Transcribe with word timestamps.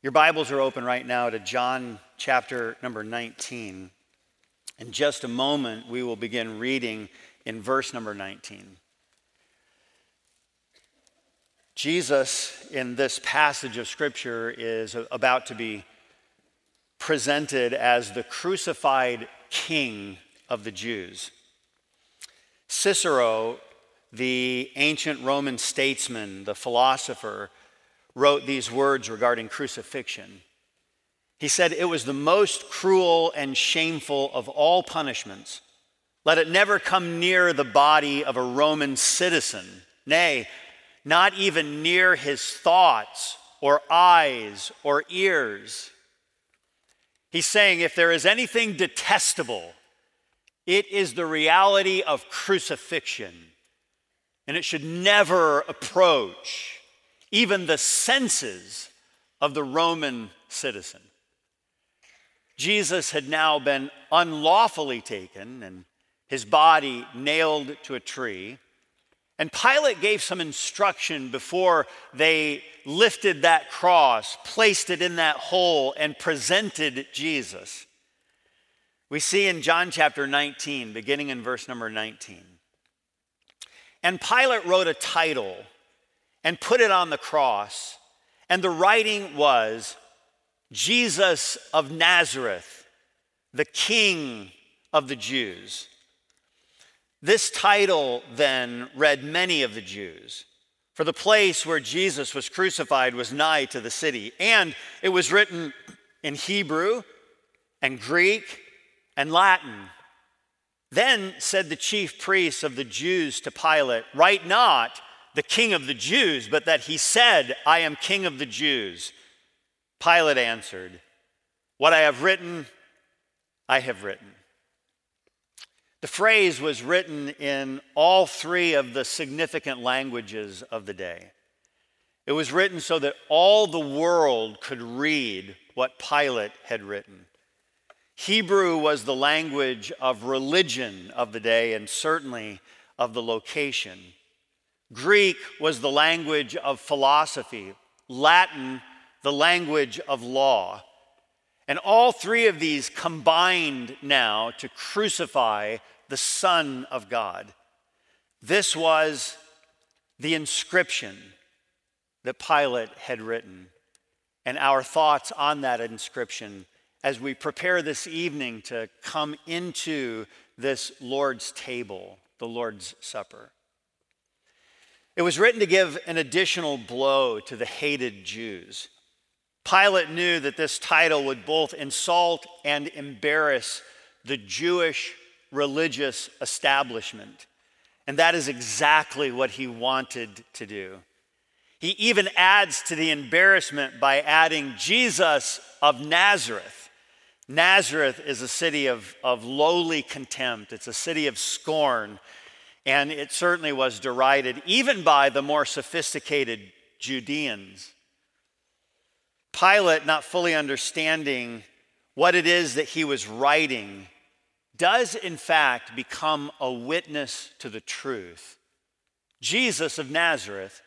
Your 0.00 0.12
Bibles 0.12 0.52
are 0.52 0.60
open 0.60 0.84
right 0.84 1.04
now 1.04 1.28
to 1.28 1.40
John 1.40 1.98
chapter 2.18 2.76
number 2.84 3.02
19. 3.02 3.90
In 4.78 4.92
just 4.92 5.24
a 5.24 5.28
moment, 5.28 5.88
we 5.88 6.04
will 6.04 6.14
begin 6.14 6.60
reading 6.60 7.08
in 7.44 7.60
verse 7.60 7.92
number 7.92 8.14
19. 8.14 8.76
Jesus, 11.74 12.64
in 12.70 12.94
this 12.94 13.18
passage 13.24 13.76
of 13.76 13.88
Scripture, 13.88 14.54
is 14.56 14.96
about 15.10 15.46
to 15.46 15.56
be 15.56 15.84
presented 17.00 17.74
as 17.74 18.12
the 18.12 18.22
crucified 18.22 19.26
king 19.50 20.18
of 20.48 20.62
the 20.62 20.70
Jews. 20.70 21.32
Cicero, 22.68 23.58
the 24.12 24.70
ancient 24.76 25.20
Roman 25.24 25.58
statesman, 25.58 26.44
the 26.44 26.54
philosopher, 26.54 27.50
wrote 28.18 28.46
these 28.46 28.70
words 28.70 29.08
regarding 29.08 29.48
crucifixion. 29.48 30.42
He 31.38 31.48
said, 31.48 31.72
It 31.72 31.84
was 31.84 32.04
the 32.04 32.12
most 32.12 32.68
cruel 32.68 33.32
and 33.36 33.56
shameful 33.56 34.30
of 34.34 34.48
all 34.48 34.82
punishments. 34.82 35.60
Let 36.24 36.38
it 36.38 36.50
never 36.50 36.78
come 36.78 37.20
near 37.20 37.52
the 37.52 37.64
body 37.64 38.24
of 38.24 38.36
a 38.36 38.42
Roman 38.42 38.96
citizen, 38.96 39.66
nay, 40.04 40.48
not 41.04 41.34
even 41.34 41.82
near 41.82 42.16
his 42.16 42.42
thoughts 42.42 43.36
or 43.60 43.80
eyes 43.88 44.72
or 44.82 45.04
ears. 45.08 45.90
He's 47.30 47.46
saying, 47.46 47.80
if 47.80 47.94
there 47.94 48.10
is 48.10 48.26
anything 48.26 48.74
detestable, 48.74 49.72
it 50.66 50.90
is 50.90 51.14
the 51.14 51.26
reality 51.26 52.02
of 52.02 52.28
crucifixion, 52.28 53.32
and 54.46 54.56
it 54.56 54.64
should 54.64 54.84
never 54.84 55.60
approach 55.60 56.77
even 57.30 57.66
the 57.66 57.78
senses 57.78 58.88
of 59.40 59.54
the 59.54 59.64
Roman 59.64 60.30
citizen. 60.48 61.00
Jesus 62.56 63.12
had 63.12 63.28
now 63.28 63.58
been 63.58 63.90
unlawfully 64.10 65.00
taken 65.00 65.62
and 65.62 65.84
his 66.28 66.44
body 66.44 67.06
nailed 67.14 67.76
to 67.84 67.94
a 67.94 68.00
tree. 68.00 68.58
And 69.38 69.52
Pilate 69.52 70.00
gave 70.00 70.20
some 70.20 70.40
instruction 70.40 71.30
before 71.30 71.86
they 72.12 72.62
lifted 72.84 73.42
that 73.42 73.70
cross, 73.70 74.36
placed 74.44 74.90
it 74.90 75.00
in 75.00 75.16
that 75.16 75.36
hole, 75.36 75.94
and 75.96 76.18
presented 76.18 77.06
Jesus. 77.12 77.86
We 79.10 79.20
see 79.20 79.46
in 79.46 79.62
John 79.62 79.90
chapter 79.90 80.26
19, 80.26 80.92
beginning 80.92 81.28
in 81.28 81.40
verse 81.40 81.68
number 81.68 81.88
19. 81.88 82.42
And 84.02 84.20
Pilate 84.20 84.66
wrote 84.66 84.88
a 84.88 84.94
title 84.94 85.56
and 86.48 86.58
put 86.58 86.80
it 86.80 86.90
on 86.90 87.10
the 87.10 87.18
cross. 87.18 87.98
And 88.48 88.64
the 88.64 88.70
writing 88.70 89.36
was 89.36 89.98
Jesus 90.72 91.58
of 91.74 91.90
Nazareth, 91.90 92.86
the 93.52 93.66
King 93.66 94.50
of 94.90 95.08
the 95.08 95.16
Jews. 95.16 95.88
This 97.20 97.50
title 97.50 98.22
then 98.34 98.88
read 98.96 99.22
many 99.24 99.62
of 99.62 99.74
the 99.74 99.82
Jews, 99.82 100.46
for 100.94 101.04
the 101.04 101.12
place 101.12 101.66
where 101.66 101.80
Jesus 101.80 102.34
was 102.34 102.48
crucified 102.48 103.14
was 103.14 103.30
nigh 103.30 103.66
to 103.66 103.78
the 103.82 103.90
city, 103.90 104.32
and 104.40 104.74
it 105.02 105.10
was 105.10 105.30
written 105.30 105.74
in 106.22 106.34
Hebrew 106.34 107.02
and 107.82 108.00
Greek 108.00 108.58
and 109.18 109.30
Latin. 109.30 109.90
Then 110.90 111.34
said 111.40 111.68
the 111.68 111.76
chief 111.76 112.18
priests 112.18 112.62
of 112.62 112.74
the 112.74 112.84
Jews 112.84 113.38
to 113.42 113.50
Pilate, 113.50 114.04
Write 114.14 114.46
not 114.46 115.02
the 115.38 115.42
king 115.44 115.72
of 115.72 115.86
the 115.86 115.94
Jews, 115.94 116.48
but 116.48 116.64
that 116.64 116.80
he 116.80 116.96
said, 116.96 117.54
I 117.64 117.78
am 117.78 117.94
king 117.94 118.26
of 118.26 118.40
the 118.40 118.44
Jews. 118.44 119.12
Pilate 120.00 120.36
answered, 120.36 121.00
What 121.76 121.92
I 121.92 122.00
have 122.00 122.24
written, 122.24 122.66
I 123.68 123.78
have 123.78 124.02
written. 124.02 124.26
The 126.00 126.08
phrase 126.08 126.60
was 126.60 126.82
written 126.82 127.28
in 127.38 127.80
all 127.94 128.26
three 128.26 128.74
of 128.74 128.94
the 128.94 129.04
significant 129.04 129.80
languages 129.80 130.64
of 130.72 130.86
the 130.86 130.92
day. 130.92 131.30
It 132.26 132.32
was 132.32 132.50
written 132.50 132.80
so 132.80 132.98
that 132.98 133.14
all 133.28 133.68
the 133.68 133.78
world 133.78 134.60
could 134.60 134.82
read 134.82 135.54
what 135.74 136.00
Pilate 136.00 136.50
had 136.64 136.82
written. 136.82 137.26
Hebrew 138.16 138.76
was 138.76 139.04
the 139.04 139.14
language 139.14 139.92
of 140.00 140.24
religion 140.24 141.12
of 141.12 141.30
the 141.32 141.38
day 141.38 141.74
and 141.74 141.88
certainly 141.88 142.58
of 142.98 143.14
the 143.14 143.22
location. 143.22 144.00
Greek 144.92 145.36
was 145.60 145.80
the 145.80 145.90
language 145.90 146.56
of 146.56 146.80
philosophy, 146.80 147.74
Latin, 148.08 148.80
the 149.22 149.32
language 149.32 150.00
of 150.08 150.22
law. 150.22 150.82
And 151.66 151.78
all 151.78 152.12
three 152.12 152.46
of 152.46 152.60
these 152.60 152.88
combined 152.88 153.96
now 154.00 154.52
to 154.58 154.68
crucify 154.70 155.78
the 156.08 156.16
Son 156.16 156.86
of 156.90 157.10
God. 157.10 157.52
This 158.40 158.74
was 158.74 159.36
the 160.18 160.34
inscription 160.34 161.16
that 162.24 162.38
Pilate 162.38 162.90
had 162.96 163.20
written, 163.20 163.68
and 164.46 164.58
our 164.58 164.82
thoughts 164.82 165.30
on 165.32 165.60
that 165.60 165.80
inscription 165.80 166.64
as 167.04 167.20
we 167.20 167.34
prepare 167.34 167.82
this 167.82 168.06
evening 168.06 168.62
to 168.62 168.88
come 169.02 169.36
into 169.46 170.26
this 170.56 170.90
Lord's 171.00 171.52
table, 171.52 172.18
the 172.38 172.48
Lord's 172.48 172.94
Supper. 173.00 173.50
It 175.18 175.22
was 175.22 175.36
written 175.36 175.58
to 175.58 175.66
give 175.66 175.98
an 176.06 176.16
additional 176.16 176.78
blow 176.78 177.40
to 177.40 177.56
the 177.56 177.66
hated 177.66 178.24
Jews. 178.24 178.86
Pilate 179.64 180.10
knew 180.10 180.38
that 180.38 180.56
this 180.56 180.78
title 180.78 181.24
would 181.24 181.44
both 181.44 181.74
insult 181.74 182.46
and 182.64 182.86
embarrass 182.86 183.82
the 184.24 184.36
Jewish 184.36 185.12
religious 185.50 186.30
establishment. 186.40 187.46
And 188.06 188.16
that 188.20 188.36
is 188.36 188.46
exactly 188.46 189.32
what 189.32 189.50
he 189.50 189.66
wanted 189.66 190.44
to 190.52 190.66
do. 190.66 190.98
He 191.80 191.90
even 191.98 192.28
adds 192.36 192.80
to 192.82 192.94
the 192.94 193.10
embarrassment 193.10 193.98
by 193.98 194.20
adding 194.20 194.74
Jesus 194.78 195.60
of 195.82 196.00
Nazareth. 196.00 196.90
Nazareth 197.48 198.20
is 198.24 198.40
a 198.40 198.46
city 198.46 198.86
of, 198.86 199.16
of 199.24 199.44
lowly 199.44 200.02
contempt, 200.02 200.72
it's 200.72 200.86
a 200.86 200.92
city 200.92 201.26
of 201.26 201.38
scorn 201.38 202.20
and 202.86 203.10
it 203.10 203.32
certainly 203.32 203.72
was 203.72 204.00
derided 204.00 204.62
even 204.64 205.02
by 205.02 205.28
the 205.28 205.42
more 205.42 205.64
sophisticated 205.64 206.60
Judeans. 206.98 207.92
Pilate, 209.52 210.06
not 210.06 210.24
fully 210.24 210.54
understanding 210.54 211.64
what 212.14 212.34
it 212.34 212.46
is 212.46 212.74
that 212.74 212.88
he 212.88 213.04
was 213.04 213.28
writing, 213.28 214.06
does 214.76 215.14
in 215.14 215.36
fact 215.36 215.94
become 215.96 216.50
a 216.60 216.72
witness 216.72 217.50
to 217.58 217.68
the 217.68 217.80
truth. 217.80 218.56
Jesus 219.40 219.98
of 219.98 220.10
Nazareth, 220.10 220.82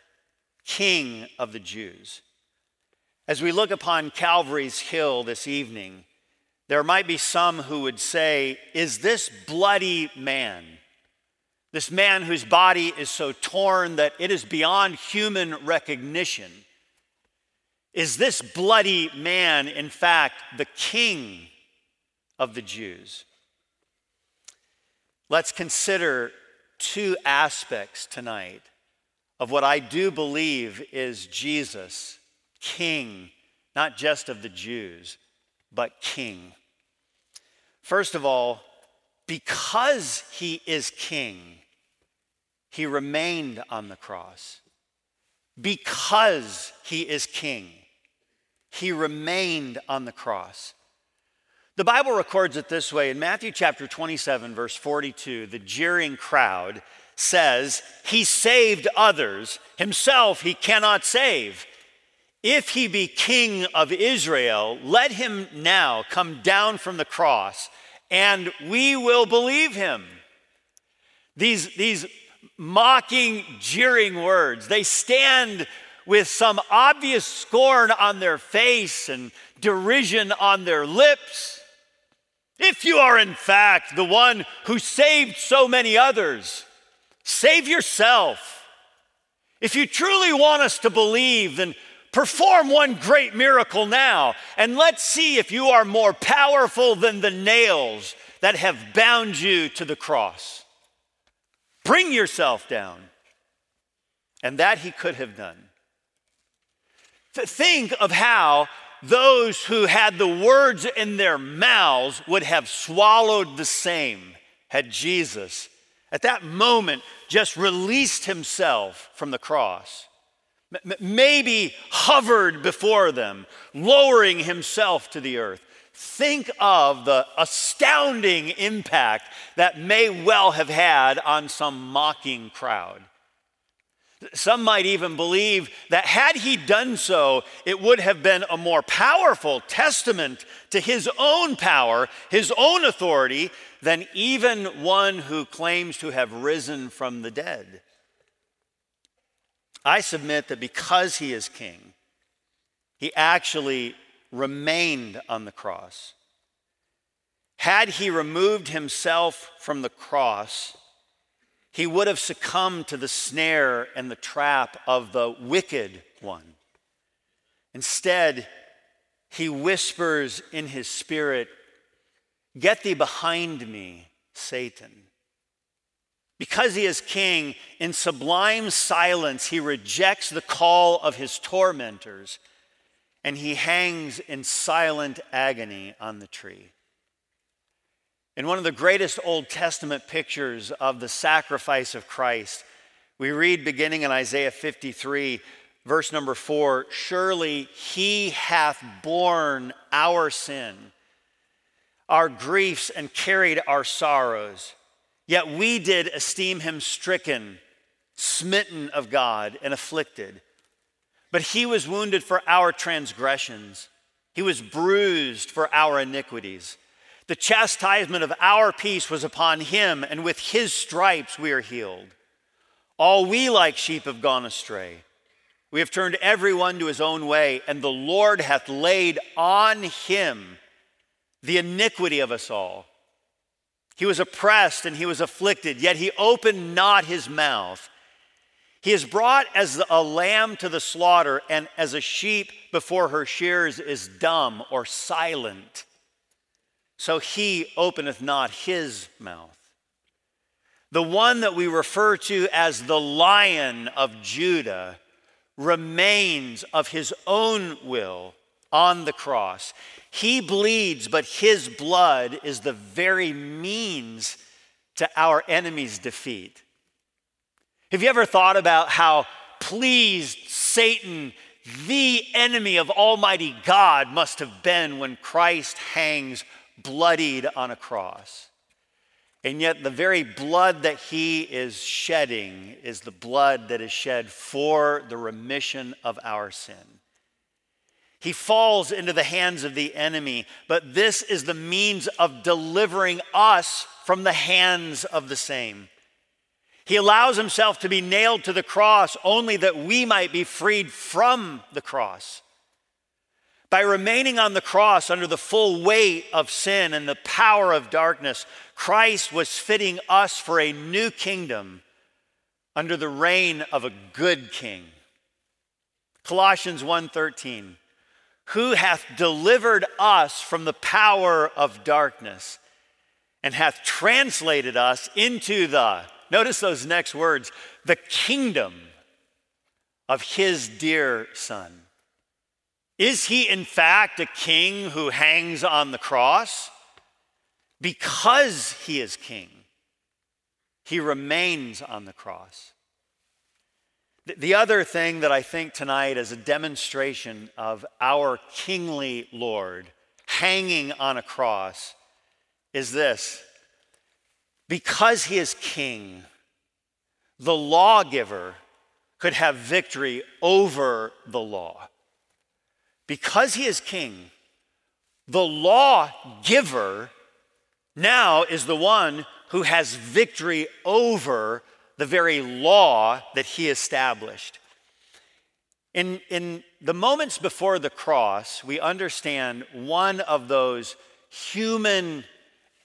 King 0.65 1.27
of 1.39 1.53
the 1.53 1.59
Jews. 1.59 2.21
As 3.27 3.41
we 3.41 3.51
look 3.51 3.71
upon 3.71 4.11
Calvary's 4.11 4.79
Hill 4.79 5.23
this 5.23 5.47
evening, 5.47 6.03
there 6.67 6.83
might 6.83 7.07
be 7.07 7.17
some 7.17 7.59
who 7.59 7.81
would 7.81 7.99
say, 7.99 8.57
Is 8.73 8.99
this 8.99 9.29
bloody 9.47 10.09
man? 10.15 10.65
This 11.71 11.89
man 11.89 12.23
whose 12.23 12.43
body 12.43 12.93
is 12.97 13.09
so 13.09 13.31
torn 13.31 13.95
that 13.95 14.13
it 14.19 14.29
is 14.31 14.43
beyond 14.43 14.95
human 14.95 15.55
recognition. 15.65 16.51
Is 17.93 18.17
this 18.17 18.41
bloody 18.41 19.09
man, 19.15 19.67
in 19.67 19.89
fact, 19.89 20.35
the 20.57 20.65
king 20.65 21.47
of 22.37 22.53
the 22.53 22.61
Jews? 22.61 23.25
Let's 25.29 25.53
consider 25.53 26.31
two 26.77 27.15
aspects 27.23 28.05
tonight 28.05 28.63
of 29.39 29.49
what 29.49 29.63
I 29.63 29.79
do 29.79 30.11
believe 30.11 30.83
is 30.91 31.25
Jesus, 31.27 32.19
king, 32.59 33.31
not 33.75 33.95
just 33.95 34.27
of 34.27 34.41
the 34.41 34.49
Jews, 34.49 35.17
but 35.71 36.01
king. 36.01 36.53
First 37.81 38.13
of 38.13 38.25
all, 38.25 38.61
because 39.25 40.23
he 40.31 40.61
is 40.65 40.91
king, 40.97 41.60
he 42.71 42.85
remained 42.85 43.63
on 43.69 43.89
the 43.89 43.95
cross. 43.95 44.61
Because 45.59 46.73
he 46.83 47.01
is 47.01 47.25
king, 47.27 47.69
he 48.71 48.91
remained 48.91 49.77
on 49.87 50.05
the 50.05 50.11
cross. 50.11 50.73
The 51.75 51.83
Bible 51.83 52.13
records 52.13 52.57
it 52.57 52.69
this 52.69 52.91
way 52.91 53.09
in 53.09 53.19
Matthew 53.19 53.51
chapter 53.51 53.87
27, 53.87 54.55
verse 54.55 54.75
42, 54.75 55.47
the 55.47 55.59
jeering 55.59 56.17
crowd 56.17 56.81
says, 57.15 57.81
He 58.05 58.23
saved 58.23 58.87
others, 58.95 59.59
himself 59.77 60.41
he 60.41 60.53
cannot 60.53 61.05
save. 61.05 61.65
If 62.43 62.69
he 62.69 62.87
be 62.87 63.07
king 63.07 63.65
of 63.75 63.91
Israel, 63.91 64.79
let 64.83 65.11
him 65.11 65.47
now 65.53 66.03
come 66.09 66.41
down 66.41 66.77
from 66.77 66.97
the 66.97 67.05
cross 67.05 67.69
and 68.09 68.51
we 68.67 68.95
will 68.95 69.25
believe 69.25 69.75
him. 69.75 70.05
These, 71.37 71.75
these 71.75 72.05
mocking, 72.57 73.43
jeering 73.59 74.23
words, 74.23 74.67
they 74.67 74.83
stand 74.83 75.67
with 76.05 76.27
some 76.27 76.59
obvious 76.69 77.25
scorn 77.25 77.91
on 77.91 78.19
their 78.19 78.37
face 78.37 79.09
and 79.09 79.31
derision 79.59 80.31
on 80.31 80.65
their 80.65 80.85
lips. 80.85 81.59
If 82.59 82.85
you 82.85 82.97
are, 82.97 83.17
in 83.17 83.33
fact, 83.33 83.95
the 83.95 84.03
one 84.05 84.45
who 84.65 84.79
saved 84.79 85.37
so 85.37 85.67
many 85.67 85.97
others, 85.97 86.65
save 87.23 87.67
yourself. 87.67 88.65
If 89.59 89.75
you 89.75 89.85
truly 89.85 90.33
want 90.33 90.61
us 90.61 90.79
to 90.79 90.89
believe, 90.89 91.57
then 91.57 91.75
perform 92.11 92.69
one 92.69 92.95
great 92.95 93.35
miracle 93.35 93.85
now, 93.85 94.33
and 94.57 94.75
let's 94.75 95.03
see 95.03 95.37
if 95.37 95.51
you 95.51 95.67
are 95.67 95.85
more 95.85 96.13
powerful 96.13 96.95
than 96.95 97.21
the 97.21 97.31
nails 97.31 98.15
that 98.41 98.55
have 98.55 98.93
bound 98.93 99.39
you 99.39 99.69
to 99.69 99.85
the 99.85 99.95
cross. 99.95 100.65
Bring 101.91 102.13
yourself 102.13 102.69
down. 102.69 103.09
And 104.41 104.57
that 104.59 104.77
he 104.77 104.91
could 104.91 105.15
have 105.15 105.35
done. 105.35 105.57
Think 107.33 107.93
of 107.99 108.13
how 108.13 108.69
those 109.03 109.65
who 109.65 109.87
had 109.87 110.17
the 110.17 110.25
words 110.25 110.85
in 110.85 111.17
their 111.17 111.37
mouths 111.37 112.21
would 112.29 112.43
have 112.43 112.69
swallowed 112.69 113.57
the 113.57 113.65
same 113.65 114.35
had 114.69 114.89
Jesus, 114.89 115.67
at 116.13 116.21
that 116.21 116.45
moment, 116.45 117.03
just 117.27 117.57
released 117.57 118.23
himself 118.23 119.09
from 119.13 119.31
the 119.31 119.37
cross. 119.37 120.07
Maybe 120.97 121.73
hovered 121.89 122.63
before 122.63 123.11
them, 123.11 123.45
lowering 123.73 124.39
himself 124.39 125.09
to 125.09 125.19
the 125.19 125.39
earth. 125.39 125.61
Think 125.93 126.49
of 126.59 127.05
the 127.05 127.27
astounding 127.37 128.49
impact 128.49 129.25
that 129.55 129.79
may 129.79 130.09
well 130.09 130.51
have 130.51 130.69
had 130.69 131.19
on 131.19 131.49
some 131.49 131.91
mocking 131.91 132.49
crowd. 132.49 133.03
Some 134.33 134.63
might 134.63 134.85
even 134.85 135.15
believe 135.15 135.69
that 135.89 136.05
had 136.05 136.35
he 136.35 136.55
done 136.55 136.95
so, 136.95 137.43
it 137.65 137.81
would 137.81 137.99
have 137.99 138.21
been 138.21 138.45
a 138.49 138.57
more 138.57 138.83
powerful 138.83 139.61
testament 139.61 140.45
to 140.69 140.79
his 140.79 141.09
own 141.17 141.55
power, 141.55 142.07
his 142.29 142.53
own 142.55 142.85
authority, 142.85 143.49
than 143.81 144.07
even 144.13 144.83
one 144.83 145.17
who 145.17 145.43
claims 145.45 145.97
to 145.97 146.11
have 146.11 146.31
risen 146.31 146.89
from 146.89 147.23
the 147.23 147.31
dead. 147.31 147.81
I 149.83 150.01
submit 150.01 150.47
that 150.49 150.59
because 150.59 151.17
he 151.17 151.33
is 151.33 151.49
king, 151.49 151.93
he 152.97 153.11
actually 153.15 153.95
remained 154.31 155.21
on 155.27 155.45
the 155.45 155.51
cross. 155.51 156.13
Had 157.57 157.89
he 157.89 158.09
removed 158.09 158.69
himself 158.69 159.51
from 159.59 159.81
the 159.81 159.89
cross, 159.89 160.75
he 161.71 161.85
would 161.85 162.07
have 162.07 162.19
succumbed 162.19 162.87
to 162.87 162.97
the 162.97 163.07
snare 163.07 163.87
and 163.95 164.09
the 164.09 164.15
trap 164.15 164.77
of 164.87 165.11
the 165.11 165.35
wicked 165.39 166.03
one. 166.21 166.55
Instead, 167.73 168.47
he 169.29 169.47
whispers 169.47 170.41
in 170.51 170.67
his 170.67 170.87
spirit, 170.87 171.47
Get 172.59 172.83
thee 172.83 172.93
behind 172.93 173.65
me, 173.67 174.09
Satan. 174.33 175.03
Because 176.37 176.75
he 176.75 176.85
is 176.85 176.99
king, 176.99 177.55
in 177.79 177.93
sublime 177.93 178.71
silence, 178.71 179.47
he 179.47 179.59
rejects 179.59 180.29
the 180.29 180.41
call 180.41 180.99
of 181.01 181.15
his 181.15 181.37
tormentors 181.37 182.39
and 183.23 183.37
he 183.37 183.55
hangs 183.55 184.19
in 184.19 184.43
silent 184.43 185.19
agony 185.31 185.93
on 185.99 186.19
the 186.19 186.27
tree. 186.27 186.71
In 188.37 188.47
one 188.47 188.57
of 188.57 188.63
the 188.63 188.71
greatest 188.71 189.19
Old 189.23 189.49
Testament 189.49 190.07
pictures 190.07 190.71
of 190.71 190.99
the 190.99 191.09
sacrifice 191.09 191.95
of 191.95 192.07
Christ, 192.07 192.63
we 193.19 193.31
read 193.31 193.65
beginning 193.65 194.01
in 194.01 194.11
Isaiah 194.11 194.51
53, 194.51 195.41
verse 195.85 196.11
number 196.11 196.33
four 196.33 196.87
Surely 196.89 197.63
he 197.73 198.31
hath 198.31 198.83
borne 199.03 199.73
our 199.91 200.29
sin, 200.29 200.75
our 202.09 202.29
griefs, 202.29 202.89
and 202.89 203.13
carried 203.13 203.61
our 203.67 203.83
sorrows. 203.83 204.73
Yet 205.27 205.47
we 205.47 205.77
did 205.77 206.07
esteem 206.07 206.61
him 206.61 206.81
stricken, 206.81 207.59
smitten 208.15 208.89
of 208.89 209.09
God, 209.09 209.59
and 209.61 209.73
afflicted. 209.73 210.41
But 211.31 211.41
he 211.41 211.65
was 211.65 211.87
wounded 211.87 212.23
for 212.23 212.41
our 212.47 212.71
transgressions, 212.71 213.87
he 214.33 214.41
was 214.41 214.61
bruised 214.61 215.51
for 215.51 215.73
our 215.73 215.99
iniquities. 215.99 216.77
The 217.27 217.35
chastisement 217.35 218.23
of 218.23 218.33
our 218.41 218.73
peace 218.73 219.09
was 219.09 219.23
upon 219.23 219.61
him, 219.61 220.03
and 220.03 220.23
with 220.23 220.39
his 220.39 220.73
stripes 220.73 221.39
we 221.39 221.51
are 221.51 221.61
healed. 221.61 222.07
All 222.97 223.25
we 223.25 223.49
like 223.49 223.77
sheep 223.77 224.03
have 224.03 224.21
gone 224.21 224.45
astray. 224.45 225.03
We 225.71 225.79
have 225.79 225.91
turned 225.91 226.15
everyone 226.15 226.79
to 226.79 226.87
his 226.87 226.99
own 226.99 227.27
way, 227.27 227.61
and 227.67 227.81
the 227.81 227.89
Lord 227.89 228.41
hath 228.41 228.67
laid 228.67 229.19
on 229.37 229.83
him 229.83 230.57
the 231.41 231.57
iniquity 231.57 232.19
of 232.19 232.31
us 232.31 232.51
all. 232.51 232.85
He 233.95 234.05
was 234.05 234.19
oppressed 234.19 234.85
and 234.85 234.95
he 234.95 235.05
was 235.05 235.21
afflicted, 235.21 235.79
yet 235.79 235.95
he 235.95 236.11
opened 236.17 236.75
not 236.75 237.05
his 237.05 237.29
mouth. 237.29 237.89
He 238.81 238.91
is 238.91 239.05
brought 239.05 239.45
as 239.55 239.81
a 239.89 240.01
lamb 240.01 240.57
to 240.57 240.69
the 240.69 240.79
slaughter, 240.79 241.41
and 241.49 241.67
as 241.77 241.93
a 241.93 242.01
sheep 242.01 242.51
before 242.71 243.09
her 243.09 243.25
shears 243.25 243.79
is 243.79 244.07
dumb 244.07 244.63
or 244.71 244.85
silent 244.85 245.85
so 247.01 247.17
he 247.17 247.65
openeth 247.77 248.21
not 248.21 248.51
his 248.51 249.07
mouth. 249.17 249.57
The 250.91 251.01
one 251.01 251.39
that 251.39 251.55
we 251.55 251.65
refer 251.65 252.15
to 252.17 252.47
as 252.53 252.83
the 252.83 252.99
lion 252.99 253.87
of 253.87 254.21
Judah 254.21 254.99
remains 255.57 256.61
of 256.75 256.89
his 256.89 257.11
own 257.25 257.79
will 257.83 258.35
on 258.71 259.05
the 259.05 259.13
cross. 259.13 259.73
He 260.11 260.41
bleeds, 260.41 261.07
but 261.07 261.25
his 261.25 261.69
blood 261.69 262.39
is 262.43 262.59
the 262.59 262.73
very 262.73 263.33
means 263.33 264.37
to 264.97 265.09
our 265.17 265.43
enemy's 265.47 265.97
defeat. 265.97 266.61
Have 267.91 268.01
you 268.01 268.09
ever 268.09 268.25
thought 268.25 268.55
about 268.55 268.89
how 268.89 269.25
pleased 269.59 270.37
Satan, 270.47 271.33
the 271.87 272.23
enemy 272.33 272.77
of 272.77 272.89
Almighty 272.89 273.55
God, 273.65 274.07
must 274.07 274.39
have 274.39 274.63
been 274.63 274.97
when 274.99 275.17
Christ 275.21 275.77
hangs 275.77 276.43
bloodied 276.77 277.47
on 277.55 277.71
a 277.71 277.75
cross. 277.75 278.47
And 279.43 279.59
yet, 279.59 279.83
the 279.83 279.89
very 279.89 280.23
blood 280.23 280.83
that 280.83 280.99
he 280.99 281.41
is 281.41 281.81
shedding 281.81 282.75
is 282.83 283.01
the 283.01 283.11
blood 283.11 283.69
that 283.69 283.81
is 283.81 283.91
shed 283.91 284.29
for 284.29 285.03
the 285.09 285.17
remission 285.17 285.95
of 286.03 286.19
our 286.23 286.51
sin. 286.51 286.99
He 288.19 288.33
falls 288.33 288.91
into 288.91 289.13
the 289.13 289.23
hands 289.23 289.63
of 289.63 289.73
the 289.73 289.95
enemy, 289.95 290.45
but 290.67 290.93
this 290.93 291.23
is 291.23 291.43
the 291.43 291.55
means 291.55 292.07
of 292.07 292.43
delivering 292.43 293.19
us 293.33 293.87
from 294.05 294.23
the 294.23 294.33
hands 294.33 295.05
of 295.05 295.27
the 295.27 295.35
same. 295.35 295.89
He 296.91 296.97
allows 296.97 297.37
himself 297.37 297.79
to 297.79 297.87
be 297.87 298.01
nailed 298.01 298.43
to 298.43 298.51
the 298.51 298.63
cross 298.63 299.15
only 299.23 299.55
that 299.55 299.77
we 299.77 300.03
might 300.03 300.33
be 300.33 300.43
freed 300.43 300.91
from 300.91 301.63
the 301.71 301.81
cross. 301.81 302.41
By 303.69 303.79
remaining 303.79 304.39
on 304.39 304.53
the 304.53 304.59
cross 304.59 305.09
under 305.09 305.25
the 305.25 305.37
full 305.37 305.83
weight 305.83 306.25
of 306.33 306.51
sin 306.51 306.93
and 306.93 307.07
the 307.07 307.17
power 307.23 307.71
of 307.71 307.89
darkness, 307.89 308.45
Christ 308.75 309.31
was 309.31 309.57
fitting 309.57 310.01
us 310.09 310.37
for 310.37 310.59
a 310.59 310.73
new 310.73 311.11
kingdom 311.11 311.81
under 312.75 312.97
the 312.97 313.07
reign 313.07 313.63
of 313.71 313.85
a 313.85 313.93
good 314.11 314.51
king. 314.51 314.83
Colossians 316.25 316.83
1:13 316.83 317.77
Who 318.47 318.73
hath 318.73 319.05
delivered 319.15 319.85
us 319.97 320.41
from 320.41 320.65
the 320.65 320.73
power 320.73 321.47
of 321.55 321.85
darkness 321.85 322.59
and 323.41 323.53
hath 323.53 323.81
translated 323.81 324.75
us 324.75 325.09
into 325.15 325.67
the 325.67 326.03
notice 326.31 326.59
those 326.59 326.85
next 326.85 327.13
words 327.13 327.51
the 327.85 327.95
kingdom 327.95 328.73
of 330.09 330.21
his 330.21 330.67
dear 330.67 331.27
son 331.33 331.81
is 333.01 333.25
he, 333.25 333.49
in 333.49 333.65
fact, 333.65 334.19
a 334.19 334.27
king 334.27 334.91
who 334.91 335.09
hangs 335.09 335.63
on 335.63 335.89
the 335.89 335.97
cross? 335.97 336.69
Because 337.81 338.73
he 338.73 339.01
is 339.01 339.17
king, 339.17 339.49
he 340.85 340.99
remains 340.99 341.81
on 341.81 342.05
the 342.05 342.13
cross. 342.13 342.73
The 344.37 344.53
other 344.53 344.83
thing 344.83 345.21
that 345.21 345.31
I 345.31 345.41
think 345.41 345.73
tonight 345.73 346.15
is 346.15 346.31
a 346.31 346.37
demonstration 346.37 347.49
of 347.57 347.83
our 347.99 348.37
kingly 348.53 349.27
Lord 349.33 349.87
hanging 350.27 350.91
on 350.91 351.17
a 351.17 351.23
cross 351.23 351.95
is 352.71 352.91
this 352.91 353.41
because 354.71 355.25
he 355.25 355.37
is 355.37 355.53
king, 355.59 356.23
the 357.37 357.53
lawgiver 357.53 358.55
could 359.19 359.33
have 359.33 359.57
victory 359.57 360.23
over 360.41 361.11
the 361.27 361.41
law 361.41 361.89
because 363.05 363.55
he 363.55 363.65
is 363.65 363.81
king, 363.81 364.31
the 365.27 365.43
lawgiver 365.43 367.09
now 367.97 368.43
is 368.43 368.65
the 368.65 368.73
one 368.73 369.25
who 369.49 369.63
has 369.63 369.95
victory 369.95 370.69
over 370.85 371.63
the 371.97 372.05
very 372.05 372.39
law 372.39 373.21
that 373.35 373.45
he 373.45 373.69
established. 373.69 374.57
In, 375.93 376.21
in 376.29 376.63
the 376.79 376.93
moments 376.93 377.37
before 377.37 377.77
the 377.77 377.89
cross, 377.89 378.63
we 378.63 378.79
understand 378.79 379.65
one 379.73 380.21
of 380.21 380.47
those 380.47 380.95
human 381.29 382.23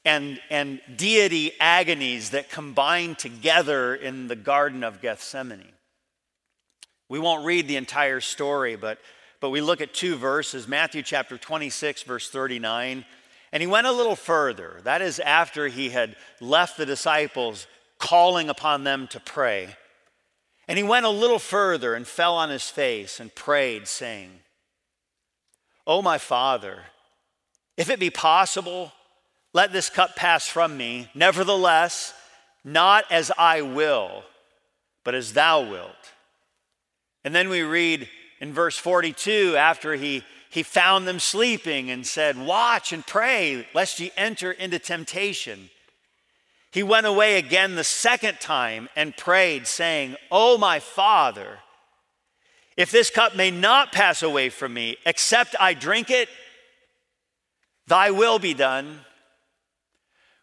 and, 0.06 0.40
and 0.50 0.80
deity 0.94 1.52
agonies 1.58 2.30
that 2.30 2.48
combine 2.48 3.16
together 3.16 3.92
in 3.92 4.28
the 4.28 4.36
Garden 4.36 4.84
of 4.84 5.02
Gethsemane. 5.02 5.72
We 7.08 7.18
won't 7.18 7.44
read 7.44 7.66
the 7.66 7.76
entire 7.76 8.20
story, 8.20 8.76
but, 8.76 8.98
but 9.40 9.50
we 9.50 9.60
look 9.60 9.80
at 9.80 9.92
two 9.92 10.14
verses 10.14 10.68
Matthew 10.68 11.02
chapter 11.02 11.36
26, 11.36 12.04
verse 12.04 12.30
39. 12.30 13.04
And 13.52 13.60
he 13.60 13.66
went 13.66 13.88
a 13.88 13.92
little 13.92 14.14
further. 14.14 14.80
That 14.84 15.02
is 15.02 15.18
after 15.18 15.66
he 15.66 15.90
had 15.90 16.14
left 16.40 16.76
the 16.76 16.86
disciples, 16.86 17.66
calling 17.98 18.48
upon 18.48 18.84
them 18.84 19.08
to 19.08 19.18
pray. 19.18 19.74
And 20.68 20.78
he 20.78 20.84
went 20.84 21.06
a 21.06 21.10
little 21.10 21.40
further 21.40 21.94
and 21.94 22.06
fell 22.06 22.36
on 22.36 22.50
his 22.50 22.70
face 22.70 23.18
and 23.18 23.34
prayed, 23.34 23.88
saying, 23.88 24.30
O 25.84 26.00
my 26.00 26.18
Father, 26.18 26.84
if 27.76 27.90
it 27.90 27.98
be 27.98 28.10
possible, 28.10 28.92
let 29.56 29.72
this 29.72 29.88
cup 29.88 30.16
pass 30.16 30.46
from 30.46 30.76
me. 30.76 31.08
Nevertheless, 31.14 32.12
not 32.62 33.06
as 33.10 33.32
I 33.38 33.62
will, 33.62 34.22
but 35.02 35.14
as 35.14 35.32
thou 35.32 35.62
wilt. 35.62 36.12
And 37.24 37.34
then 37.34 37.48
we 37.48 37.62
read 37.62 38.06
in 38.38 38.52
verse 38.52 38.76
42 38.76 39.56
after 39.56 39.94
he, 39.94 40.24
he 40.50 40.62
found 40.62 41.08
them 41.08 41.18
sleeping 41.18 41.90
and 41.90 42.06
said, 42.06 42.36
Watch 42.36 42.92
and 42.92 43.06
pray, 43.06 43.66
lest 43.72 43.98
ye 43.98 44.10
enter 44.14 44.52
into 44.52 44.78
temptation. 44.78 45.70
He 46.70 46.82
went 46.82 47.06
away 47.06 47.38
again 47.38 47.76
the 47.76 47.82
second 47.82 48.38
time 48.40 48.90
and 48.94 49.16
prayed, 49.16 49.66
saying, 49.66 50.16
Oh, 50.30 50.58
my 50.58 50.80
Father, 50.80 51.60
if 52.76 52.90
this 52.90 53.08
cup 53.08 53.34
may 53.34 53.50
not 53.50 53.90
pass 53.90 54.22
away 54.22 54.50
from 54.50 54.74
me, 54.74 54.98
except 55.06 55.56
I 55.58 55.72
drink 55.72 56.10
it, 56.10 56.28
thy 57.86 58.10
will 58.10 58.38
be 58.38 58.52
done. 58.52 59.00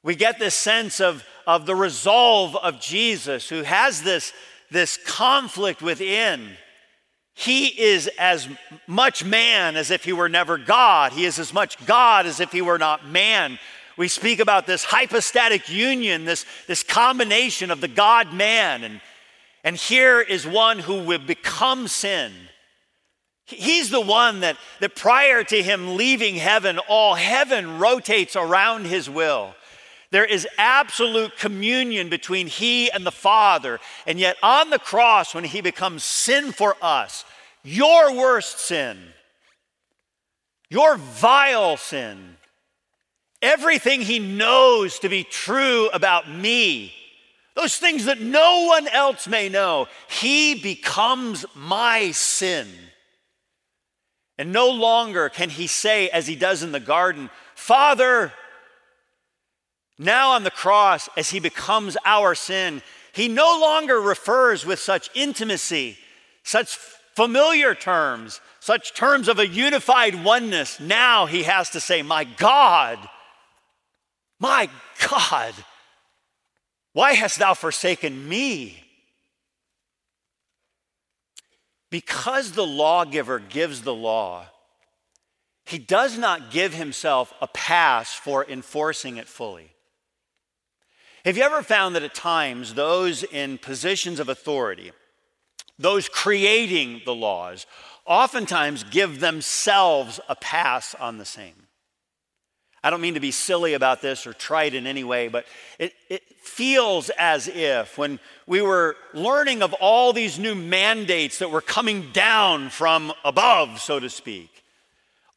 We 0.03 0.15
get 0.15 0.37
this 0.37 0.55
sense 0.55 0.99
of, 0.99 1.25
of 1.47 1.65
the 1.65 1.75
resolve 1.75 2.55
of 2.57 2.81
Jesus, 2.81 3.47
who 3.47 3.63
has 3.63 4.03
this, 4.03 4.33
this 4.69 4.97
conflict 4.97 5.81
within. 5.81 6.57
He 7.33 7.67
is 7.67 8.09
as 8.19 8.47
much 8.85 9.23
man 9.23 9.75
as 9.75 9.89
if 9.89 10.03
he 10.03 10.13
were 10.13 10.29
never 10.29 10.57
God. 10.57 11.13
He 11.13 11.25
is 11.25 11.39
as 11.39 11.53
much 11.53 11.83
God 11.85 12.25
as 12.25 12.39
if 12.39 12.51
he 12.51 12.61
were 12.61 12.77
not 12.77 13.07
man. 13.07 13.57
We 13.97 14.07
speak 14.07 14.39
about 14.39 14.67
this 14.67 14.83
hypostatic 14.83 15.69
union, 15.69 16.25
this, 16.25 16.45
this 16.67 16.83
combination 16.83 17.71
of 17.71 17.79
the 17.79 17.87
God 17.87 18.33
man. 18.33 18.83
And, 18.83 19.01
and 19.63 19.77
here 19.77 20.19
is 20.19 20.45
one 20.45 20.79
who 20.79 21.03
will 21.03 21.19
become 21.19 21.87
sin. 21.87 22.33
He's 23.45 23.89
the 23.89 24.01
one 24.01 24.41
that, 24.41 24.57
that 24.79 24.95
prior 24.95 25.43
to 25.43 25.63
him 25.63 25.95
leaving 25.95 26.35
heaven, 26.35 26.79
all 26.87 27.15
heaven 27.15 27.79
rotates 27.79 28.35
around 28.35 28.85
his 28.85 29.09
will. 29.09 29.55
There 30.13 30.23
is 30.23 30.47
absolute 30.59 31.39
communion 31.39 32.07
between 32.07 32.45
he 32.45 32.91
and 32.91 33.03
the 33.03 33.11
Father. 33.11 33.79
And 34.05 34.19
yet, 34.19 34.37
on 34.43 34.69
the 34.69 34.77
cross, 34.77 35.33
when 35.33 35.43
he 35.43 35.59
becomes 35.59 36.03
sin 36.03 36.51
for 36.51 36.77
us, 36.83 37.25
your 37.63 38.15
worst 38.15 38.59
sin, 38.59 38.99
your 40.69 40.97
vile 40.97 41.77
sin, 41.77 42.37
everything 43.41 44.01
he 44.01 44.19
knows 44.19 44.99
to 44.99 45.09
be 45.09 45.23
true 45.23 45.89
about 45.91 46.29
me, 46.29 46.93
those 47.55 47.77
things 47.77 48.05
that 48.05 48.21
no 48.21 48.67
one 48.67 48.87
else 48.89 49.27
may 49.27 49.49
know, 49.49 49.87
he 50.11 50.53
becomes 50.53 51.43
my 51.55 52.11
sin. 52.11 52.67
And 54.37 54.51
no 54.51 54.69
longer 54.69 55.29
can 55.29 55.49
he 55.49 55.65
say, 55.65 56.09
as 56.09 56.27
he 56.27 56.35
does 56.35 56.61
in 56.61 56.71
the 56.71 56.79
garden, 56.79 57.31
Father, 57.55 58.31
now 59.97 60.31
on 60.31 60.43
the 60.43 60.51
cross, 60.51 61.07
as 61.15 61.29
he 61.29 61.39
becomes 61.39 61.97
our 62.05 62.33
sin, 62.35 62.81
he 63.13 63.27
no 63.27 63.59
longer 63.59 64.01
refers 64.01 64.65
with 64.65 64.79
such 64.79 65.09
intimacy, 65.13 65.97
such 66.43 66.75
familiar 67.15 67.75
terms, 67.75 68.41
such 68.59 68.93
terms 68.95 69.27
of 69.27 69.37
a 69.37 69.47
unified 69.47 70.23
oneness. 70.23 70.79
Now 70.79 71.27
he 71.27 71.43
has 71.43 71.69
to 71.71 71.79
say, 71.79 72.01
My 72.01 72.23
God, 72.23 72.97
my 74.39 74.69
God, 75.09 75.53
why 76.93 77.13
hast 77.13 77.39
thou 77.39 77.53
forsaken 77.53 78.27
me? 78.27 78.83
Because 81.91 82.53
the 82.53 82.65
lawgiver 82.65 83.37
gives 83.37 83.83
the 83.83 83.93
law, 83.93 84.47
he 85.65 85.77
does 85.77 86.17
not 86.17 86.49
give 86.49 86.73
himself 86.73 87.31
a 87.39 87.47
pass 87.47 88.13
for 88.13 88.43
enforcing 88.43 89.17
it 89.17 89.27
fully. 89.27 89.72
Have 91.25 91.37
you 91.37 91.43
ever 91.43 91.63
found 91.63 91.95
that 91.95 92.03
at 92.03 92.13
times 92.13 92.73
those 92.73 93.23
in 93.23 93.57
positions 93.57 94.19
of 94.19 94.27
authority, 94.27 94.91
those 95.79 96.09
creating 96.09 97.01
the 97.05 97.15
laws, 97.15 97.65
oftentimes 98.05 98.83
give 98.83 99.21
themselves 99.21 100.19
a 100.27 100.35
pass 100.35 100.93
on 100.95 101.17
the 101.17 101.25
same? 101.25 101.67
I 102.83 102.89
don't 102.89 102.99
mean 102.99 103.13
to 103.13 103.21
be 103.21 103.31
silly 103.31 103.73
about 103.73 104.01
this 104.01 104.27
or 104.27 104.33
trite 104.33 104.73
in 104.73 104.85
any 104.85 105.05
way, 105.05 105.29
but 105.29 105.45
it, 105.79 105.93
it, 106.09 106.23
feels 106.41 107.09
as 107.17 107.47
if 107.47 107.97
when 107.97 108.19
we 108.45 108.61
were 108.61 108.97
learning 109.13 109.63
of 109.63 109.71
all 109.75 110.11
these 110.11 110.37
new 110.37 110.53
mandates 110.53 111.39
that 111.39 111.49
were 111.49 111.61
coming 111.61 112.11
down 112.11 112.69
from 112.69 113.13
above, 113.23 113.79
so 113.79 113.97
to 113.97 114.09
speak, 114.09 114.49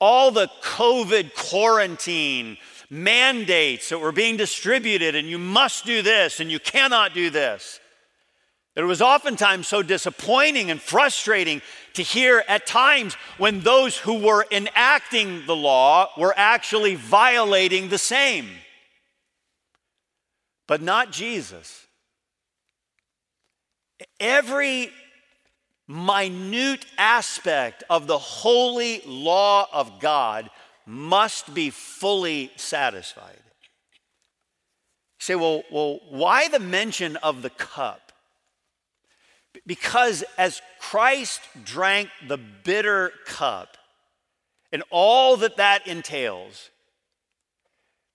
all 0.01 0.33
the 0.33 0.51
COVID 0.63 1.33
quarantine 1.35 2.59
mandates 2.91 3.89
that 3.89 3.99
were 3.99 4.13
being 4.13 4.37
distributed, 4.37 5.15
and 5.15 5.29
you 5.29 5.39
must 5.39 5.85
do 5.85 6.03
this 6.03 6.41
and 6.41 6.51
you 6.51 6.61
cannot 6.61 7.15
do 7.15 7.31
this. 7.31 7.81
It 8.77 8.83
was 8.83 9.01
oftentimes 9.01 9.67
so 9.67 9.83
disappointing 9.83 10.71
and 10.71 10.81
frustrating 10.81 11.63
to 11.95 12.03
hear 12.03 12.45
at 12.47 12.67
times 12.67 13.15
when 13.39 13.61
those 13.61 13.97
who 13.97 14.19
were 14.19 14.47
enacting 14.51 15.47
the 15.47 15.57
law 15.57 16.11
were 16.19 16.35
actually 16.37 16.95
violating 16.95 17.89
the 17.89 17.99
same. 17.99 18.49
But 20.69 20.83
not 20.83 21.11
Jesus. 21.11 21.87
Every 24.21 24.91
minute 25.89 26.85
aspect 26.99 27.83
of 27.89 28.07
the 28.07 28.19
holy 28.19 29.01
law 29.07 29.69
of 29.73 30.01
God 30.01 30.51
must 30.87 31.53
be 31.53 31.71
fully 31.71 32.53
satisfied. 32.57 33.43
You 35.19 35.21
say, 35.21 35.35
well, 35.35 35.65
well, 35.71 35.99
why 36.09 36.49
the 36.49 36.61
mention 36.61 37.17
of 37.17 37.43
the 37.43 37.51
cup? 37.51 38.13
Because 39.67 40.23
as 40.39 40.63
Christ 40.79 41.41
drank 41.65 42.11
the 42.29 42.37
bitter 42.37 43.13
cup 43.25 43.77
and 44.71 44.85
all 44.91 45.37
that 45.39 45.57
that 45.57 45.87
entails, 45.87 46.71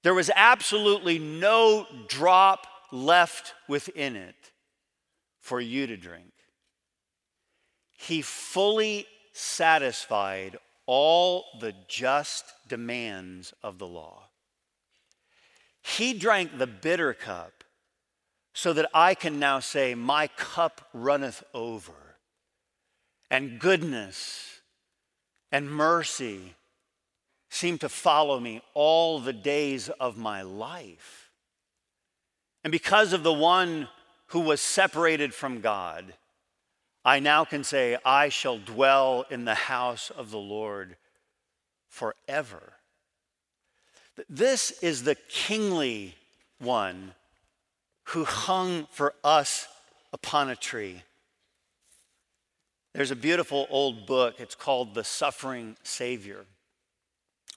there 0.04 0.14
was 0.14 0.32
absolutely 0.36 1.20
no 1.20 1.86
drop 2.08 2.68
left 2.92 3.54
within 3.68 4.16
it 4.16 4.52
for 5.40 5.60
you 5.60 5.88
to 5.88 5.98
drink. 5.98 6.32
He 7.94 8.22
fully 8.22 9.08
satisfied 9.34 10.58
all 10.94 11.46
the 11.62 11.74
just 11.88 12.44
demands 12.68 13.54
of 13.64 13.78
the 13.78 13.88
law. 13.88 14.24
He 15.82 16.14
drank 16.14 16.58
the 16.58 16.68
bitter 16.68 17.14
cup 17.14 17.64
so 18.54 18.74
that 18.74 18.90
I 18.94 19.16
can 19.16 19.40
now 19.40 19.62
say, 19.62 19.96
My 19.96 20.28
cup 20.28 20.90
runneth 20.94 21.46
over, 21.54 22.18
and 23.30 23.58
goodness 23.58 24.60
and 25.50 25.72
mercy 25.72 26.56
seem 27.50 27.78
to 27.78 27.88
follow 27.88 28.42
me 28.42 28.62
all 28.74 29.22
the 29.22 29.32
days 29.32 29.88
of 29.98 30.18
my 30.18 30.42
life. 30.42 31.32
And 32.66 32.72
because 32.72 33.14
of 33.14 33.24
the 33.24 33.32
one 33.32 33.88
who 34.28 34.42
was 34.42 34.60
separated 34.60 35.34
from 35.34 35.62
God, 35.62 36.16
I 37.04 37.20
now 37.20 37.46
can 37.46 37.64
say, 37.64 37.98
I 38.06 38.30
shall 38.30 38.60
dwell 38.60 39.26
in 39.30 39.46
the 39.46 39.56
house 39.56 40.12
of 40.12 40.30
the 40.30 40.38
Lord 40.38 40.98
forever. 41.88 42.74
This 44.30 44.72
is 44.84 45.04
the 45.04 45.16
kingly 45.16 46.16
one 46.60 47.14
who 48.10 48.26
hung 48.26 48.88
for 48.92 49.14
us 49.24 49.68
upon 50.14 50.50
a 50.50 50.56
tree. 50.56 51.02
There's 52.94 53.12
a 53.12 53.16
beautiful 53.16 53.68
old 53.70 54.06
book. 54.06 54.36
It's 54.40 54.56
called 54.56 54.94
The 54.94 55.04
Suffering 55.04 55.78
Savior. 55.82 56.46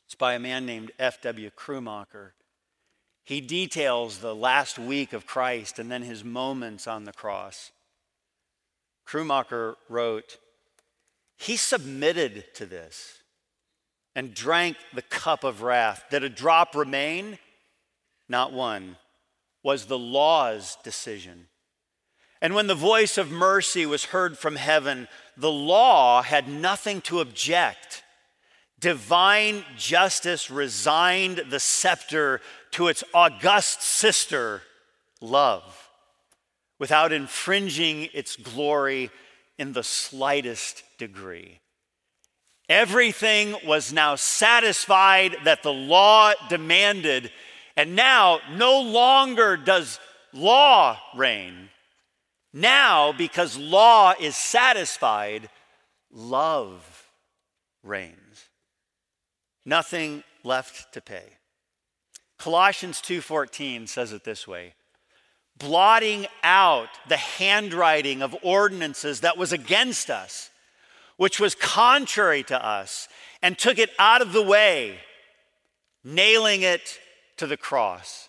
It's 0.07 0.15
by 0.15 0.35
a 0.35 0.39
man 0.39 0.65
named 0.65 0.93
F.W. 0.99 1.51
Krummacher. 1.51 2.31
He 3.25 3.41
details 3.41 4.19
the 4.19 4.35
last 4.35 4.79
week 4.79 5.13
of 5.13 5.27
Christ 5.27 5.79
and 5.79 5.91
then 5.91 6.03
his 6.03 6.23
moments 6.23 6.87
on 6.87 7.05
the 7.05 7.13
cross. 7.13 7.73
Krummacher 9.07 9.75
wrote, 9.89 10.39
he 11.37 11.57
submitted 11.57 12.45
to 12.55 12.67
this 12.67 13.19
and 14.15 14.35
drank 14.35 14.77
the 14.95 15.03
cup 15.03 15.45
of 15.45 15.63
wrath. 15.63 16.05
Did 16.11 16.25
a 16.25 16.29
drop 16.29 16.75
remain? 16.75 17.39
Not 18.29 18.53
one. 18.53 18.97
Was 19.63 19.87
the 19.87 19.99
law's 19.99 20.77
decision. 20.85 21.49
And 22.41 22.55
when 22.55 22.67
the 22.67 22.75
voice 22.75 23.17
of 23.17 23.31
mercy 23.31 23.87
was 23.87 24.07
heard 24.07 24.37
from 24.37 24.57
heaven, 24.57 25.09
the 25.37 25.51
law 25.51 26.23
had 26.23 26.47
nothing 26.47 27.01
to 27.03 27.21
object. 27.21 28.03
Divine 28.79 29.65
justice 29.79 30.51
resigned 30.51 31.45
the 31.49 31.61
scepter 31.61 32.41
to 32.73 32.89
its 32.89 33.03
august 33.15 33.83
sister, 33.83 34.63
love, 35.21 35.84
without 36.79 37.13
infringing 37.13 38.09
its 38.13 38.37
glory 38.37 39.11
in 39.59 39.73
the 39.73 39.83
slightest 39.83 40.83
degree. 40.99 41.61
Everything 42.69 43.57
was 43.67 43.93
now 43.93 44.15
satisfied 44.15 45.37
that 45.45 45.63
the 45.63 45.73
law 45.73 46.33
demanded, 46.49 47.31
and 47.77 47.95
now 47.95 48.41
no 48.53 48.81
longer 48.81 49.57
does 49.57 50.01
law 50.33 50.99
reign. 51.15 51.69
Now, 52.53 53.13
because 53.13 53.59
law 53.59 54.15
is 54.19 54.37
satisfied, 54.37 55.51
love 56.11 57.11
reigns. 57.83 58.49
Nothing 59.67 60.25
left 60.43 60.93
to 60.95 61.01
pay. 61.01 61.39
Colossians 62.39 63.01
2:14 63.01 63.87
says 63.89 64.13
it 64.13 64.25
this 64.25 64.47
way: 64.47 64.75
blotting 65.59 66.27
out 66.43 66.89
the 67.09 67.17
handwriting 67.17 68.23
of 68.23 68.37
ordinances 68.43 69.21
that 69.21 69.37
was 69.37 69.53
against 69.53 70.11
us, 70.11 70.51
which 71.17 71.39
was 71.39 71.55
contrary 71.55 72.43
to 72.45 72.65
us, 72.65 73.09
and 73.43 73.59
took 73.59 73.79
it 73.79 73.91
out 73.99 74.23
of 74.23 74.33
the 74.33 74.43
way, 74.43 74.99
nailing 76.03 76.63
it 76.63 76.99
to 77.37 77.47
the 77.47 77.57
cross. 77.57 78.29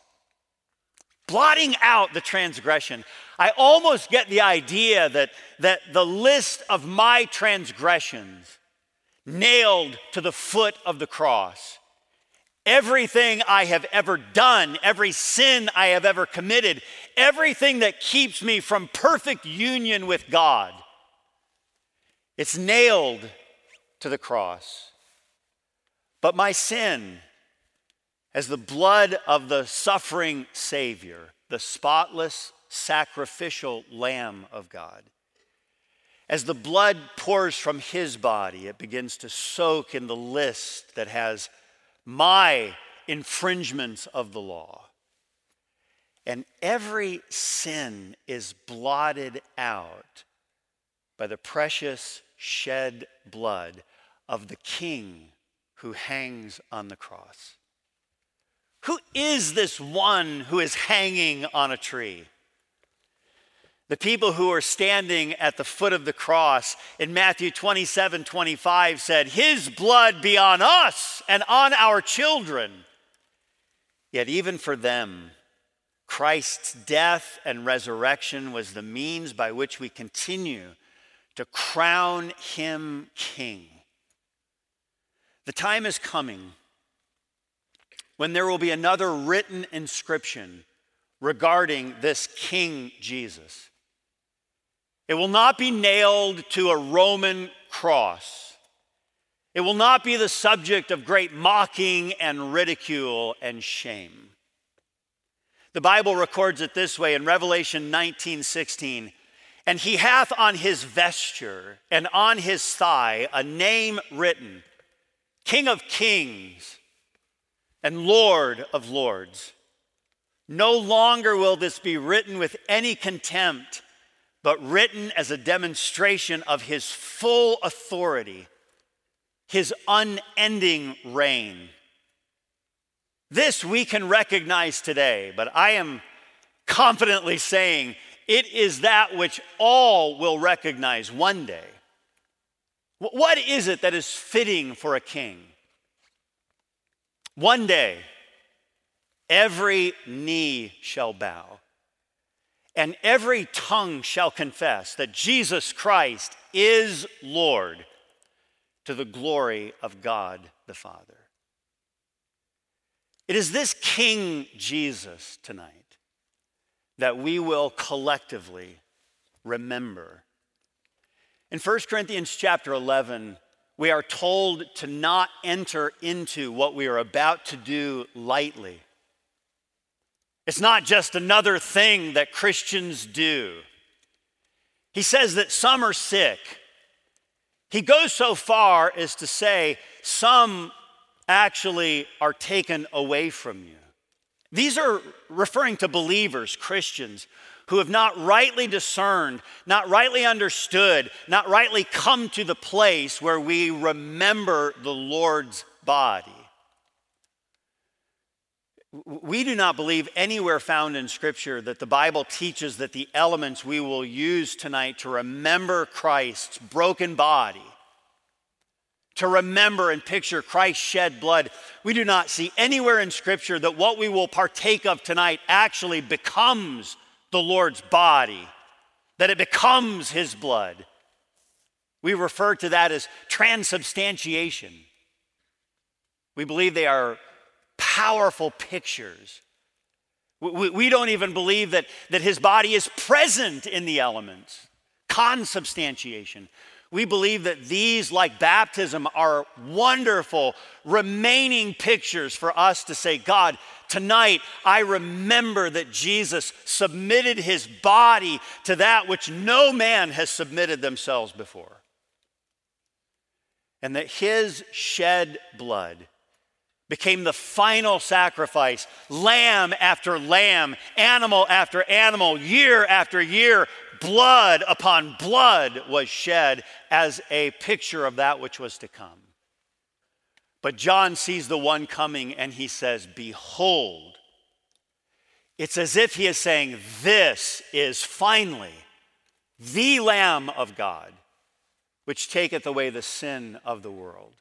Blotting 1.27 1.75
out 1.81 2.13
the 2.13 2.21
transgression. 2.21 3.03
I 3.39 3.51
almost 3.57 4.11
get 4.11 4.29
the 4.29 4.41
idea 4.41 5.09
that, 5.09 5.31
that 5.59 5.79
the 5.91 6.05
list 6.05 6.61
of 6.69 6.85
my 6.85 7.25
transgressions 7.25 8.59
nailed 9.25 9.97
to 10.11 10.21
the 10.21 10.31
foot 10.31 10.75
of 10.85 10.99
the 10.99 11.07
cross. 11.07 11.79
Everything 12.65 13.41
I 13.47 13.65
have 13.65 13.85
ever 13.91 14.17
done, 14.17 14.77
every 14.81 15.11
sin 15.11 15.69
I 15.75 15.87
have 15.87 16.05
ever 16.05 16.25
committed, 16.25 16.81
everything 17.15 17.79
that 17.79 17.99
keeps 17.99 18.41
me 18.41 18.59
from 18.59 18.89
perfect 18.91 19.45
union 19.45 20.07
with 20.07 20.29
God, 20.29 20.73
it's 22.37 22.57
nailed 22.57 23.29
to 23.99 24.09
the 24.09 24.17
cross. 24.17 24.91
But 26.21 26.35
my 26.35 26.51
sin, 26.51 27.19
as 28.33 28.47
the 28.47 28.57
blood 28.57 29.17
of 29.27 29.47
the 29.47 29.65
suffering 29.65 30.47
Savior, 30.51 31.33
the 31.49 31.59
spotless, 31.59 32.51
sacrificial 32.69 33.83
Lamb 33.91 34.45
of 34.51 34.69
God. 34.69 35.03
As 36.27 36.43
the 36.43 36.55
blood 36.55 36.97
pours 37.17 37.55
from 37.55 37.79
his 37.79 38.17
body, 38.17 38.67
it 38.67 38.77
begins 38.77 39.17
to 39.17 39.29
soak 39.29 39.93
in 39.93 40.07
the 40.07 40.15
list 40.15 40.95
that 40.95 41.07
has 41.07 41.49
my 42.05 42.75
infringements 43.07 44.07
of 44.07 44.31
the 44.31 44.41
law. 44.41 44.89
And 46.25 46.45
every 46.61 47.21
sin 47.29 48.15
is 48.27 48.53
blotted 48.65 49.41
out 49.57 50.23
by 51.17 51.27
the 51.27 51.37
precious 51.37 52.21
shed 52.35 53.05
blood 53.29 53.83
of 54.27 54.47
the 54.47 54.55
King 54.55 55.29
who 55.75 55.93
hangs 55.93 56.59
on 56.71 56.87
the 56.87 56.95
cross. 56.95 57.55
Who 58.85 58.99
is 59.13 59.53
this 59.53 59.79
one 59.79 60.41
who 60.41 60.59
is 60.59 60.75
hanging 60.75 61.45
on 61.53 61.71
a 61.71 61.77
tree? 61.77 62.25
The 63.87 63.97
people 63.97 64.33
who 64.33 64.51
are 64.51 64.61
standing 64.61 65.33
at 65.33 65.57
the 65.57 65.63
foot 65.63 65.93
of 65.93 66.05
the 66.05 66.13
cross 66.13 66.75
in 66.97 67.13
Matthew 67.13 67.51
27 67.51 68.23
25 68.23 68.99
said, 68.99 69.27
His 69.27 69.69
blood 69.69 70.21
be 70.21 70.37
on 70.37 70.61
us 70.61 71.21
and 71.27 71.43
on 71.47 71.73
our 71.73 72.01
children. 72.01 72.71
Yet, 74.11 74.27
even 74.27 74.57
for 74.57 74.75
them, 74.75 75.31
Christ's 76.07 76.73
death 76.73 77.39
and 77.45 77.65
resurrection 77.65 78.51
was 78.53 78.73
the 78.73 78.81
means 78.81 79.33
by 79.33 79.51
which 79.51 79.79
we 79.79 79.89
continue 79.89 80.69
to 81.35 81.45
crown 81.45 82.31
him 82.39 83.07
king. 83.15 83.67
The 85.45 85.51
time 85.51 85.85
is 85.85 85.99
coming 85.99 86.53
when 88.17 88.33
there 88.33 88.47
will 88.47 88.57
be 88.57 88.71
another 88.71 89.13
written 89.13 89.65
inscription 89.71 90.63
regarding 91.21 91.95
this 92.01 92.27
King 92.35 92.91
Jesus. 92.99 93.69
It 95.07 95.13
will 95.13 95.27
not 95.27 95.57
be 95.57 95.71
nailed 95.71 96.43
to 96.51 96.69
a 96.69 96.77
Roman 96.77 97.51
cross. 97.69 98.57
It 99.53 99.61
will 99.61 99.73
not 99.73 100.03
be 100.03 100.15
the 100.15 100.29
subject 100.29 100.91
of 100.91 101.05
great 101.05 101.31
mocking 101.31 102.13
and 102.13 102.53
ridicule 102.53 103.35
and 103.41 103.63
shame. 103.63 104.31
The 105.73 105.81
Bible 105.81 106.15
records 106.15 106.61
it 106.61 106.73
this 106.73 106.97
way 106.97 107.15
in 107.15 107.25
Revelation 107.25 107.91
19 107.91 108.43
16. 108.43 109.11
And 109.67 109.79
he 109.79 109.95
hath 109.95 110.31
on 110.37 110.55
his 110.55 110.83
vesture 110.83 111.79
and 111.89 112.07
on 112.13 112.37
his 112.37 112.63
thigh 112.63 113.27
a 113.33 113.43
name 113.43 113.99
written 114.11 114.63
King 115.43 115.67
of 115.67 115.83
Kings 115.83 116.77
and 117.81 118.05
Lord 118.05 118.65
of 118.73 118.89
Lords. 118.89 119.53
No 120.47 120.73
longer 120.73 121.35
will 121.35 121.55
this 121.55 121.79
be 121.79 121.97
written 121.97 122.37
with 122.37 122.55
any 122.69 122.95
contempt 122.95 123.81
but 124.45 124.63
written 124.63 125.11
as 125.17 125.31
a 125.31 125.37
demonstration 125.37 126.43
of 126.43 126.61
his 126.61 126.91
full 126.91 127.57
authority, 127.63 128.47
his 129.47 129.73
unending 129.87 130.95
reign. 131.03 131.69
This 133.31 133.65
we 133.65 133.85
can 133.85 134.07
recognize 134.07 134.81
today, 134.81 135.33
but 135.35 135.49
I 135.55 135.71
am 135.71 135.99
confidently 136.67 137.39
saying 137.39 137.95
it 138.27 138.45
is 138.53 138.81
that 138.81 139.17
which 139.17 139.41
all 139.57 140.19
will 140.19 140.37
recognize 140.37 141.11
one 141.11 141.47
day. 141.47 141.65
What 142.99 143.39
is 143.39 143.67
it 143.67 143.81
that 143.81 143.95
is 143.95 144.13
fitting 144.13 144.75
for 144.75 144.93
a 144.93 144.99
king? 144.99 145.39
One 147.33 147.65
day, 147.65 147.97
every 149.27 149.93
knee 150.05 150.71
shall 150.81 151.13
bow 151.13 151.61
and 152.75 152.95
every 153.03 153.47
tongue 153.53 154.01
shall 154.01 154.31
confess 154.31 154.95
that 154.95 155.11
Jesus 155.11 155.71
Christ 155.71 156.35
is 156.53 157.07
Lord 157.23 157.85
to 158.85 158.93
the 158.93 159.05
glory 159.05 159.73
of 159.81 160.01
God 160.01 160.49
the 160.67 160.73
Father. 160.73 161.17
It 163.27 163.35
is 163.35 163.51
this 163.51 163.73
King 163.81 164.45
Jesus 164.57 165.39
tonight 165.41 165.97
that 166.97 167.17
we 167.17 167.39
will 167.39 167.69
collectively 167.71 168.77
remember. 169.43 170.23
In 171.51 171.59
1 171.59 171.79
Corinthians 171.89 172.35
chapter 172.35 172.73
11, 172.73 173.37
we 173.77 173.91
are 173.91 174.03
told 174.03 174.63
to 174.75 174.87
not 174.87 175.29
enter 175.43 175.91
into 176.01 176.51
what 176.51 176.75
we 176.75 176.87
are 176.87 176.97
about 176.97 177.45
to 177.45 177.57
do 177.57 178.05
lightly. 178.13 178.79
It's 180.47 180.61
not 180.61 180.83
just 180.83 181.15
another 181.15 181.57
thing 181.57 182.13
that 182.13 182.31
Christians 182.31 183.05
do. 183.05 183.59
He 184.93 185.01
says 185.01 185.35
that 185.35 185.51
some 185.51 185.83
are 185.83 185.93
sick. 185.93 186.39
He 187.71 187.81
goes 187.81 188.13
so 188.13 188.35
far 188.35 188.93
as 188.95 189.15
to 189.15 189.27
say 189.27 189.77
some 190.03 190.71
actually 191.27 192.05
are 192.21 192.33
taken 192.33 192.85
away 192.93 193.29
from 193.29 193.63
you. 193.63 193.75
These 194.51 194.77
are 194.77 195.01
referring 195.29 195.77
to 195.77 195.87
believers, 195.87 196.55
Christians, 196.55 197.27
who 197.67 197.79
have 197.79 197.89
not 197.89 198.17
rightly 198.17 198.67
discerned, 198.67 199.41
not 199.65 199.89
rightly 199.89 200.25
understood, 200.25 201.09
not 201.27 201.49
rightly 201.49 201.83
come 201.83 202.29
to 202.29 202.43
the 202.43 202.55
place 202.55 203.21
where 203.21 203.39
we 203.39 203.71
remember 203.71 204.73
the 204.83 204.93
Lord's 204.93 205.65
body. 205.83 206.31
We 209.03 209.43
do 209.43 209.55
not 209.55 209.75
believe 209.75 210.07
anywhere 210.15 210.59
found 210.59 210.95
in 210.95 211.09
Scripture 211.09 211.61
that 211.61 211.79
the 211.79 211.85
Bible 211.85 212.23
teaches 212.23 212.77
that 212.77 212.93
the 212.93 213.09
elements 213.13 213.65
we 213.65 213.79
will 213.81 214.05
use 214.05 214.55
tonight 214.55 214.99
to 214.99 215.09
remember 215.09 215.85
Christ's 215.87 216.59
broken 216.59 217.15
body, 217.15 217.65
to 219.15 219.27
remember 219.27 219.91
and 219.91 220.05
picture 220.05 220.41
Christ's 220.41 220.83
shed 220.83 221.19
blood, 221.19 221.49
we 221.83 221.93
do 221.93 222.05
not 222.05 222.29
see 222.29 222.53
anywhere 222.57 222.99
in 222.99 223.11
Scripture 223.11 223.59
that 223.59 223.77
what 223.77 223.97
we 223.97 224.07
will 224.07 224.29
partake 224.29 224.85
of 224.85 225.03
tonight 225.03 225.41
actually 225.47 225.99
becomes 225.99 226.95
the 227.31 227.41
Lord's 227.41 227.81
body, 227.81 228.47
that 229.17 229.29
it 229.29 229.37
becomes 229.37 230.11
His 230.11 230.35
blood. 230.35 230.85
We 232.01 232.13
refer 232.13 232.55
to 232.55 232.69
that 232.69 232.91
as 232.93 233.09
transubstantiation. 233.27 234.71
We 236.37 236.45
believe 236.45 236.73
they 236.73 236.87
are 236.87 237.17
powerful 237.77 238.51
pictures. 238.51 239.41
We, 240.41 240.69
we 240.69 240.89
don't 240.89 241.09
even 241.09 241.33
believe 241.33 241.71
that, 241.71 241.85
that 242.09 242.21
his 242.21 242.39
body 242.39 242.73
is 242.73 242.89
present 242.97 243.65
in 243.65 243.85
the 243.85 243.99
elements, 243.99 244.67
consubstantiation. 245.09 246.49
We 246.91 247.05
believe 247.05 247.43
that 247.43 247.65
these, 247.65 248.11
like 248.11 248.39
baptism, 248.39 249.07
are 249.15 249.45
wonderful 249.67 250.53
remaining 250.83 251.73
pictures 251.73 252.35
for 252.35 252.57
us 252.57 252.83
to 252.85 252.95
say, 252.95 253.17
God, 253.17 253.57
tonight 253.89 254.41
I 254.63 254.79
remember 254.79 255.69
that 255.69 255.91
Jesus 255.91 256.53
submitted 256.63 257.37
his 257.37 257.67
body 257.67 258.39
to 258.65 258.75
that 258.77 259.07
which 259.07 259.29
no 259.29 259.73
man 259.73 260.11
has 260.11 260.29
submitted 260.29 260.81
themselves 260.81 261.31
before. 261.31 261.81
And 263.81 263.95
that 263.95 264.07
his 264.07 264.63
shed 264.71 265.37
blood 265.57 266.07
became 266.89 267.23
the 267.23 267.33
final 267.33 267.99
sacrifice, 267.99 268.87
lamb 269.09 269.73
after 269.79 270.19
lamb, 270.19 270.75
animal 270.97 271.45
after 271.49 271.83
animal, 271.83 272.39
year 272.39 272.85
after 272.85 273.21
year, 273.21 273.67
blood 273.99 274.63
upon 274.67 275.15
blood 275.19 275.81
was 275.89 276.07
shed 276.09 276.63
as 276.91 277.21
a 277.31 277.51
picture 277.59 278.05
of 278.05 278.17
that 278.17 278.39
which 278.39 278.59
was 278.59 278.77
to 278.77 278.87
come. 278.87 279.21
But 280.61 280.75
John 280.75 281.15
sees 281.15 281.47
the 281.47 281.57
one 281.57 281.87
coming 281.87 282.33
and 282.33 282.53
he 282.53 282.67
says, 282.67 283.07
Behold. 283.07 284.17
It's 285.57 285.77
as 285.77 285.95
if 285.95 286.15
he 286.15 286.27
is 286.27 286.37
saying, 286.37 286.77
This 287.01 287.61
is 287.71 288.03
finally 288.03 288.73
the 289.59 289.99
Lamb 290.01 290.49
of 290.49 290.75
God, 290.75 291.13
which 292.05 292.29
taketh 292.29 292.65
away 292.65 292.89
the 292.89 293.01
sin 293.01 293.59
of 293.63 293.83
the 293.83 293.91
world. 293.91 294.33